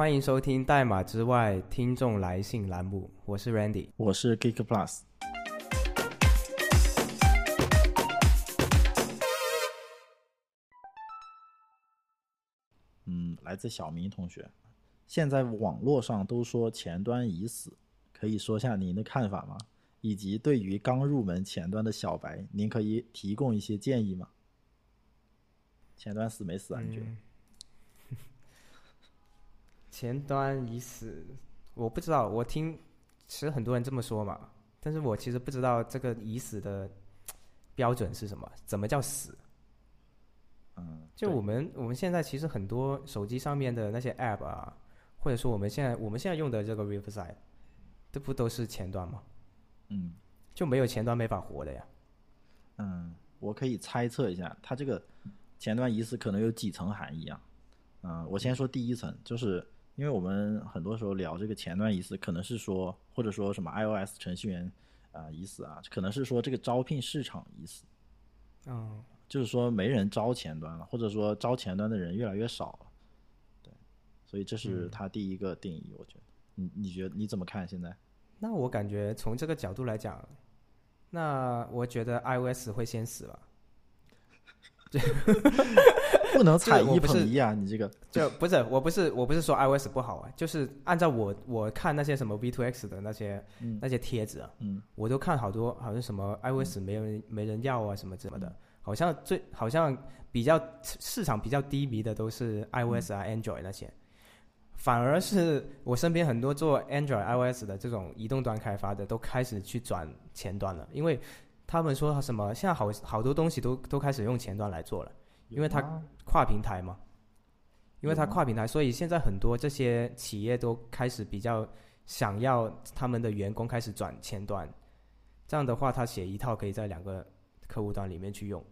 [0.00, 5.02] 欢迎收听《代码之外》听众来信栏目，我是 Randy，我是 Geek Plus。
[13.04, 14.50] 嗯，来自小明同学，
[15.06, 17.76] 现在网络上都说前端已死，
[18.14, 19.58] 可以说下您的看法吗？
[20.00, 24.26] 以及对于刚入门前端的小白，您可以提供一些建议吗？
[25.94, 26.80] 前端死没死啊？
[26.80, 27.06] 你觉得？
[29.90, 31.26] 前端已死，
[31.74, 32.28] 我不知道。
[32.28, 32.78] 我听
[33.26, 34.48] 其实很多人这么说嘛，
[34.80, 36.88] 但是我其实不知道这个已死的
[37.74, 38.50] 标准是什么？
[38.64, 39.36] 怎么叫死？
[40.76, 44.74] 嗯，就我们我们现在其实很多手机上面的那些 App 啊，
[45.18, 47.34] 或者说我们现在我们现在用的这个 Riverside，
[48.12, 49.22] 这不都是前端吗？
[49.88, 50.14] 嗯，
[50.54, 51.84] 就没有前端没法活的呀。
[52.78, 55.02] 嗯，我可以猜测一下，它这个
[55.58, 57.42] 前端已死可能有几层含义啊？
[58.02, 59.66] 嗯，我先说第一层，就是
[60.00, 64.72] 因为我们很多时候聊这个前端已死，可能是说或者说什么 iOS 程序员
[65.12, 67.84] 啊已死啊，可能是说这个招聘市场已死。
[68.64, 72.86] 嗯，就是说没人招前端了，或者说招前端的人越来越少了。
[73.62, 73.70] 对，
[74.24, 76.20] 所以这是他第一个定义，我觉得。
[76.54, 77.94] 你你觉得你怎么看现在？
[78.38, 80.26] 那我感觉从这个角度来讲，
[81.10, 83.38] 那我觉得 iOS 会先死吧。
[86.34, 87.52] 不能踩一捧一啊！
[87.54, 99.96] 你这个就 不是，我不是，我不是说 iOS 不好啊，就是按照我我看那些什么 V2X 的那些、嗯那些帖子啊，嗯我都看好多，好像什么 iOS 没人、没人要啊，什么什么的，好像最好像
[100.32, 103.92] 比较市场比较低迷的都是 iOS 啊、Android 那些，
[104.74, 111.20] 反而是我身边很多做 Android、iOS 的这种移动端开发的都开始去转前端了，因为
[111.66, 115.12] 他们说什么现在好好多东西都都开始用前端来做了。
[115.50, 116.02] 因为它啊。
[116.24, 116.96] 跨平台嘛，
[118.00, 121.68] 因为它跨平台，所以现在很多这些企业都开始比较
[122.06, 124.72] 想要他们的员工开始转前端，
[125.48, 127.26] 这样的话，他写一套可以在两个
[127.66, 128.64] 客户端里面去用，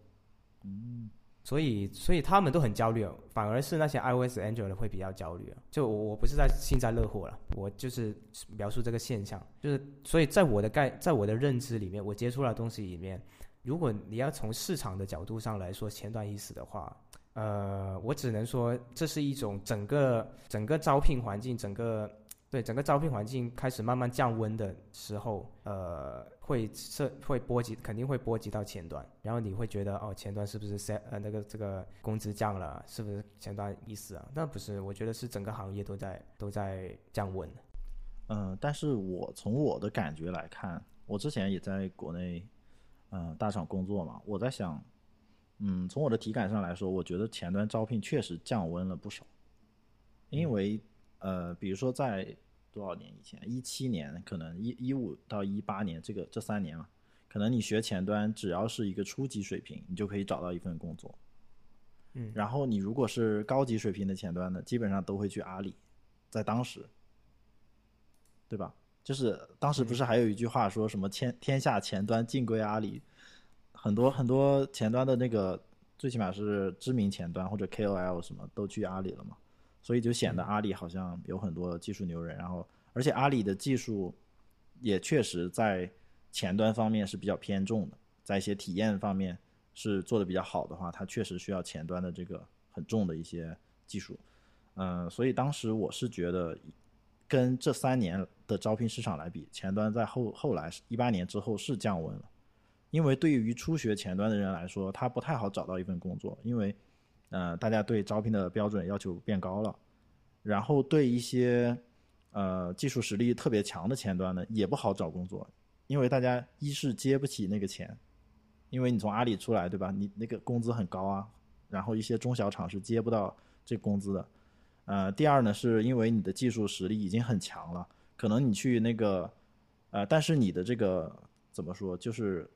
[0.63, 1.11] 嗯。
[1.43, 5.57] 所以所以他们都很焦虑哦，反而是那些 iOS、Android 会比较焦虑啊。
[5.71, 8.15] 就我我不是在幸灾乐祸了，我就是
[8.49, 13.21] 描述这个现象，就是所以在我的概在我的认知里面，我接触到的东西里面，
[13.69, 16.97] 如果你要从市场的角度上来说前端意思的话，
[17.35, 22.11] 呃，我只能说这是一种整个整个招聘环境，整个
[22.49, 34.27] 对整个招聘环境开始慢慢降温的时候，呃，会涉会波及，肯定会波及到前端，然后你会觉得哦，前端是不是 set 呃那个这个工资降了，是不是前端意思啊？
[34.35, 37.47] 那不是，我觉得是整个行业都在都在降温。
[38.29, 42.43] 嗯，但是我从我的感觉来看，我之前也在国内
[43.11, 44.83] 嗯、大厂工作嘛，我在想，
[45.59, 49.27] 嗯，从我的体感上来说，我觉得前端招聘确实降温了不少，
[50.31, 50.81] 因为
[51.21, 52.37] 呃，比如说在
[52.71, 56.87] 多少年以前，一七年，可能一一五到一八年这个这三年嘛，
[57.29, 61.19] 可能你学前端只要是一个初级水平，你就可以找到一份工作。
[62.15, 65.75] 嗯然后你如果是高级水平的前端呢，基本上都会去阿里，
[66.31, 66.87] 在当时，
[68.49, 68.75] 对吧？
[69.09, 73.01] 就是当时不是还有一句话说什么“天天下前端尽归阿里”，
[73.73, 75.59] 很多很多前端的那个，
[75.97, 79.35] 最起码是知名前端或者 KOL 什么都去阿里了嘛，
[79.81, 84.15] 所以就显得阿里好像有很多技术牛人，然后而且阿里的技术
[84.83, 85.91] 也确实在
[86.31, 89.39] 前端方面是比较偏重的，在一些体验方面
[89.73, 94.19] 是做的比较好的话，它确实需要前端的这个很重的一些技术。
[94.75, 96.57] 嗯、所以当时我是觉得，
[97.29, 102.23] 跟这三年的招聘市场来比，前端在后后来一八年之后是降温了，
[102.91, 106.75] 因为对于初学前端的人来说，他不太好找到一份工作，因为
[107.29, 109.77] 呃大家对招聘的标准要求变高了，
[110.43, 111.77] 然后对一些
[112.33, 115.47] 呃技术实力特别强的前端呢也不好找工作，
[115.87, 117.95] 因为大家一是接不起那个钱，
[118.71, 119.91] 因为你从阿里出来对吧？
[119.91, 121.29] 你那个工资很高啊，
[121.69, 124.27] 然后一些中小厂是接不到这工资的。
[124.89, 127.87] 呃，第二呢，是因为你的技术实力已经很强了，
[128.17, 129.31] 可能你去那个，
[129.91, 131.15] 呃，但是你的这个
[131.53, 132.49] 怎么说，就是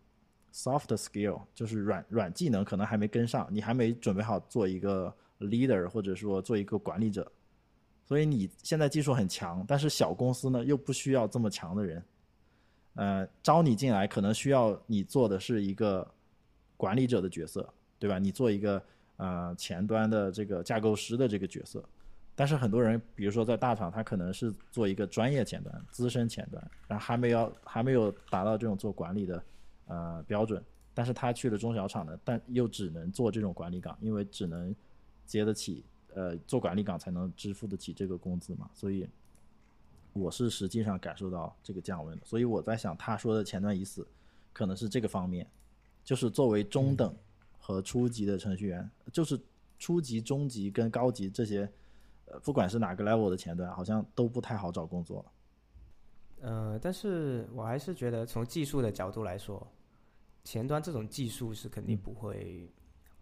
[0.51, 7.31] soft skill，就是软软技能可能还没跟上，你还没准备好做一个 leader 或者说做一个管理者，
[8.03, 12.03] 所以你现在技术很强，但是小公司呢又不需要这么强的人，
[12.95, 16.11] 呃，招你进来可能需要你做的是一个
[16.79, 17.69] 管理者的角色，
[17.99, 18.19] 对吧？
[18.19, 18.83] 你做一个
[19.19, 21.85] 呃前端的这个架构师的这个角色。
[22.34, 29.44] 但是很多人，比如说在大厂，他可能是做一个专业前端、资深前端，然后还没有还没有达到这种做管理的
[29.87, 30.62] 呃标准，
[30.94, 34.75] 但是他去了中小厂呢，但又只能做这种管理岗，因为只能
[35.26, 35.84] 接得起
[36.14, 39.06] 呃做管理岗才能支付得起这个工资嘛，所以
[40.14, 42.25] 我是实际上感受到这个降温的。
[42.25, 44.06] 所以我在想，他说的前端已死，
[44.52, 45.46] 可能是这个方面，
[46.02, 47.14] 就是作为中等
[47.58, 49.38] 和初级的程序员，就是
[49.79, 51.70] 初级、中级跟高级这些，
[52.40, 55.32] 不管是哪个 level 的前端，好像都不太好找工作了。
[56.43, 59.64] 呃，但是我还是觉得从技术的角度来说，
[60.44, 62.69] 前端这种技术是肯定不会、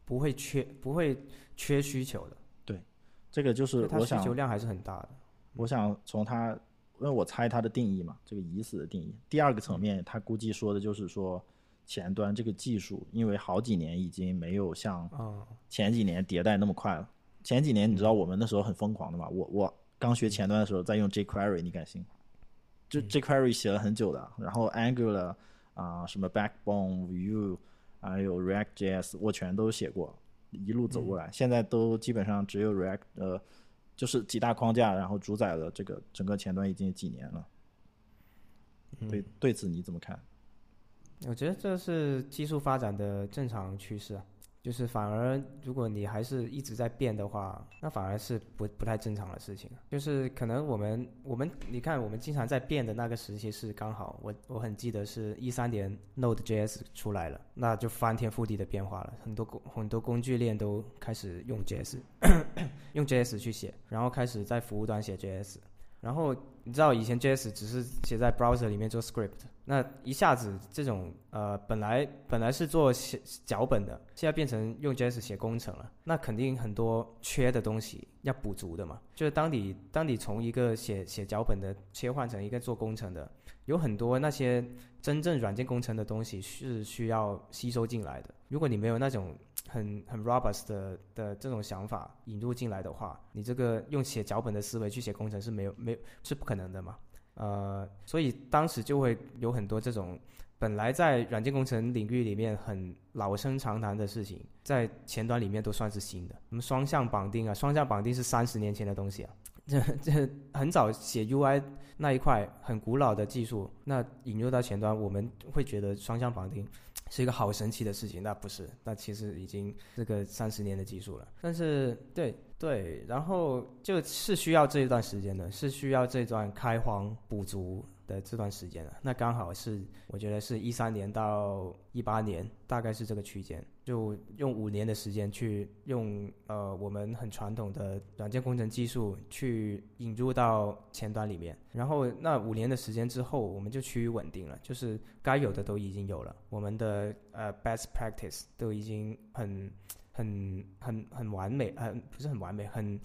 [0.04, 1.22] 不会缺、不会
[1.54, 2.36] 缺需求的。
[2.64, 2.80] 对
[3.30, 5.08] 这个就是我想求量还是很大的。
[5.52, 6.52] 我想从它，
[6.98, 9.14] 因为我猜它的定义嘛，这个已死的定义。
[9.28, 11.44] 第二个层面，他估计说的就是说，
[11.84, 17.06] 前端这个技术，因为好几年已经没有像啊、前几年迭代那么快了。
[17.42, 22.04] 前几年你知道我们那时候很疯狂的嘛，我我刚学前端的时候在用 jQuery，你敢信？
[22.88, 25.34] 就 jQuery 写了很久的，然后 Angular
[25.75, 27.56] 啊、什么 Backbone、Vue，
[28.00, 30.19] 还有 React.js，我全都写过，
[30.50, 31.31] 一路走过来。
[31.32, 33.40] 现在都基本上只有 React，呃，
[33.94, 37.46] 就是几大框架，然后主宰了这个整个前端已经几年了。
[39.08, 40.20] 对，对此你怎么看？
[41.26, 44.25] 我觉得这是技术发展的正常趋势啊，
[44.62, 49.70] 就是反而如果你还是一直在变的话，那反而是不不太正常的事情。
[49.88, 61.98] 就是可能我们我们你看我们经常在变的那个时期是刚好我我很记得是一三年 Node.js 出来了，那就翻天覆地的变化了，很多工很多工具链都开始用 JS
[62.92, 65.56] 用 JS 去写，然后开始在服务端写 JS。
[66.00, 69.31] 然后你知道以前 JS 只是写在 browser 里面做 script，
[69.64, 79.00] 那一下子这种呃本来本来是做写脚本的，现在变成用 JS 写工程了，那肯定很多缺的东西要补足的嘛。
[79.14, 83.31] 就是当你当你从一个写写脚本的切换成一个做工程的，
[83.67, 84.64] 有很多那些
[85.03, 88.35] 真正软件工程的东西是需要吸收进来的。
[88.49, 89.37] 如果你没有那种
[89.72, 96.96] 很很 robust 的的这种想法引入进来的话，你这个用写脚本的思维去写工程是没有没有是不可能的嘛。
[97.34, 100.19] 呃，所以当时就会有很多这种
[100.58, 106.34] 本来在软件工程领域里面很老生常谈的事情，在前端里面都算是新的。
[106.49, 109.34] 什么双向绑定啊，双向绑定是三十年前的东西啊。
[109.70, 111.62] 这这很早写 UI
[111.96, 116.67] 那一块很古老的技术，那引入到前端，我们会觉得双向绑定
[117.10, 121.28] 是一个好神奇的事情，那不是，那其实已经这个三十年的技术了。
[121.42, 128.96] 但是对对，然后就是需要这一段时间的，是需要这段开荒补足的这段时间的。
[129.00, 149.70] 那刚好是我觉得是一三年到一八年，大概是这个区间，就用五年的时间去用呃我们很传统的软件工程技术去引入到前端里面，然后那五年的时间之后，我们就趋于稳定了，就是该有的都已经有了，我们的呃 best practice 都已经很
[150.12, 153.00] 很很很完美，呃不是很完美，很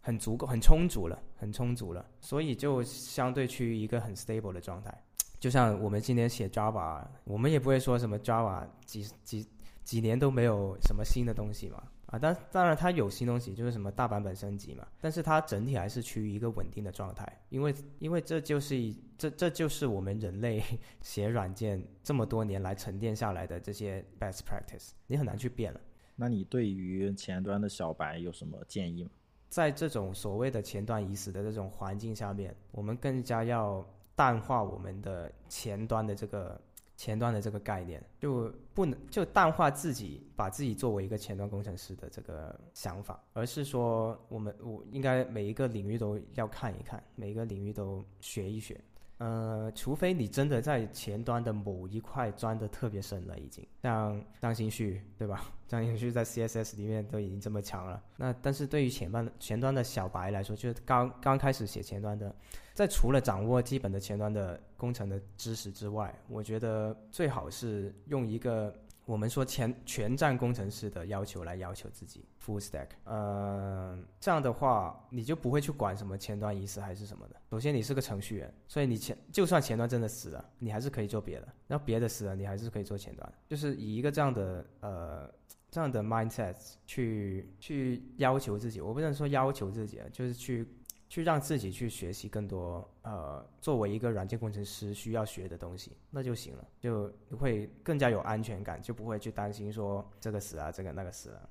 [0.00, 4.92] 很足够、很充足了，很充足了，所以就相对趋于一个很 stable 的状态。
[5.38, 9.46] 就像我们今天写 Java，我们也不会说什么 Java 几几
[9.82, 20.62] 几年都没有什么新的东西嘛，啊，但当然它有新东西，就是什么大版本升级嘛，但是它整体还是趋于一个稳定的状态，因为因为这就是一这这就是我们人类
[21.00, 25.80] 写软件这么多年来沉淀下来的这些 best practice，你很难去变了。
[26.16, 29.10] 那你对于前端的小白有什么建议吗？
[29.50, 36.58] 在这种所谓的前端已死的这种环境下面，我们更加要淡化我们的前端的这个
[36.96, 48.80] 前端的这个概念，就不能就淡化自己把自己作为一个前端工程师的这个想法，而是说我们我应该每一个领域都要看一看，每一个领域都学一学。
[49.20, 55.52] 呃，除非你真的在前端的某一块钻的特别深了，已经像张新旭，对吧？
[55.68, 58.02] 张新旭在 CSS 里面都已经这么强了。
[58.16, 62.34] 那但是对于前端前端的小白来说，就是刚刚开始写前端的，
[62.72, 68.74] 在除了掌握基本的前端的工程的知识之外，我觉得最好是用一个
[69.10, 77.34] 我们说全全站工程师的要求来要求自己 full stack，呃，这样的话你就不会去管什么前端已死还是什么的。
[77.50, 83.32] 首先你是个程序员，所以你前就算前端真的死了，你还是可以做别的；然后别的死了，你还是可以做前端。
[83.48, 85.28] 就是以一个这样的呃
[85.72, 86.54] 这样的 mindset
[86.86, 90.64] 去去要求自己，我不能说要求自己啊，就是去
[91.10, 101.50] 去让自己去学习更多呃，作为一个软件工程师需要学的东西，那就行了，就会更加有安全感，就不会去担心说这个死啊，这个那个死了。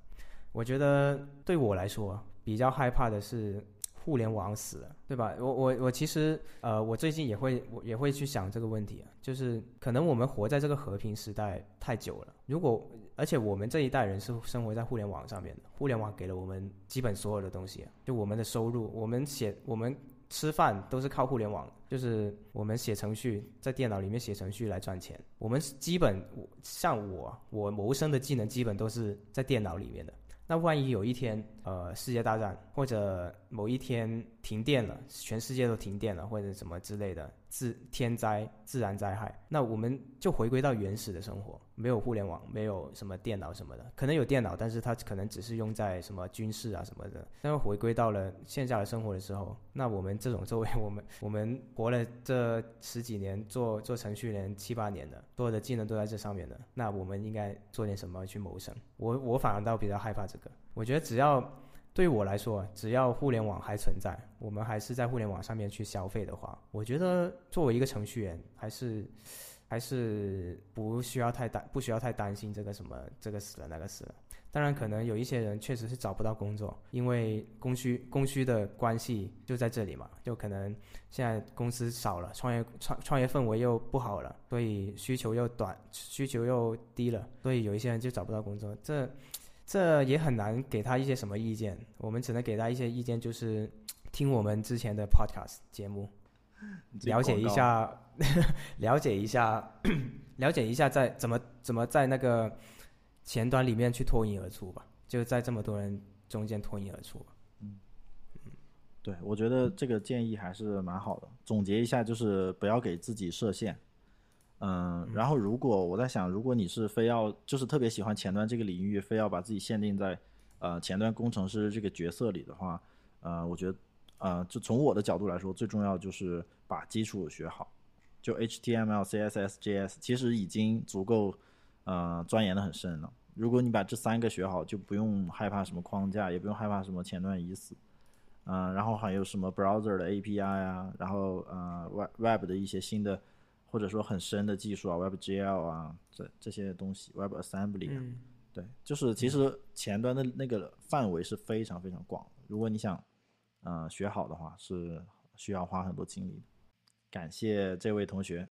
[0.54, 3.62] 我觉得对我来说比较害怕的是
[4.04, 5.36] 互联网死了，对吧？
[5.40, 19.96] 我我我其实呃，我最近也会我也会去想这个问题啊，就是可能我们活在这个和平时代太久了，如果而且我们这一代人是生活在互联网上面的，互联网给了我们基本所有的东西，就我们的收入，我们写我们
[20.30, 26.24] 吃饭都是靠互联网，就是我们写程序在电脑里面写程序来赚钱，我们基本
[26.64, 30.14] 像我我谋生的技能基本都是在电脑里面的。
[30.52, 47.28] 那万一有一天，呃，世界大战或者某一天停电了，全世界都停电了，或者什么之类的自天灾、自然灾害，那我们就回归到原始的生活，没有互联网，没有什么电脑什么的，可能有电脑，但是它可能只是用在什么军事啊什么的。
[47.44, 58.74] 但回归到了线下的生活的时候，那我们这种作为 我们我们活了这十几年，做做程序员七八年的，所有的技能都在这上面的，那我们应该做点什么去谋生？
[58.98, 60.50] 我我反而倒比较害怕这个。
[60.74, 61.44] 我觉得只要
[61.94, 69.06] 对于我来说，只要互联网还存在，我们还是在互联网上面去消费的话，我觉得作为一个程序员，还是
[69.68, 74.16] 还是不需要太担不需要太担心这个什么这个死了那个死了。
[74.52, 80.76] 当然，可能有一些人确实是找不到工作，因为供需供需的关系就在这里嘛，就可能
[81.12, 88.76] 现在公司少了，创业创创业氛围又不好了，所以需求又短，需求又低了，所以有一些人就找不到工作。
[88.82, 89.08] 这
[89.70, 93.72] 这也很难给他一些什么意见，我们只能给他一些意见，就是
[94.12, 96.10] 听我们之前的 podcast 节目，
[97.04, 98.02] 了解一下，
[98.80, 99.72] 了解一下，
[100.38, 102.52] 了解一下，在怎么怎么在那个
[103.24, 107.24] 前端里面去脱颖而出吧，就在这么多人中间脱颖而出。
[107.62, 107.80] 嗯
[108.46, 108.52] 嗯，
[109.04, 111.30] 对，我觉得这个建议还是蛮好的。
[111.46, 113.78] 总结一下，就是不要给自己设限。
[114.62, 120.20] 嗯，然后如果我在想，如果你是非要就是特别喜欢前端这个领域，非要把自己限定在
[120.60, 122.82] 呃前端工程师这个角色里的话，
[123.22, 123.78] 呃，我觉得
[124.18, 127.72] 呃，就从我的角度来说，最重要就是把基础学好。
[128.22, 131.34] 就 HTML、CSS、JS 其实已经足够
[131.86, 133.10] 呃钻研的很深了。
[133.36, 137.74] 如果你把这三个学好，就不用害怕什么框架，也不用害怕什么前端已死。
[138.44, 143.18] 嗯，然后还有什么 browser 的 API 啊，然后呃 web web 的一些新的。
[143.72, 148.14] 或者说很深的技术啊，WebGL 啊，这这些东西，WebAssembly，
[148.54, 152.26] 对，就是其实前端的那个范围是非常非常广。
[152.48, 153.02] 如果你想，
[153.64, 155.04] 嗯，学好的话，是
[155.36, 156.44] 需要花很多精力的。
[157.12, 158.48] 感谢这位同学。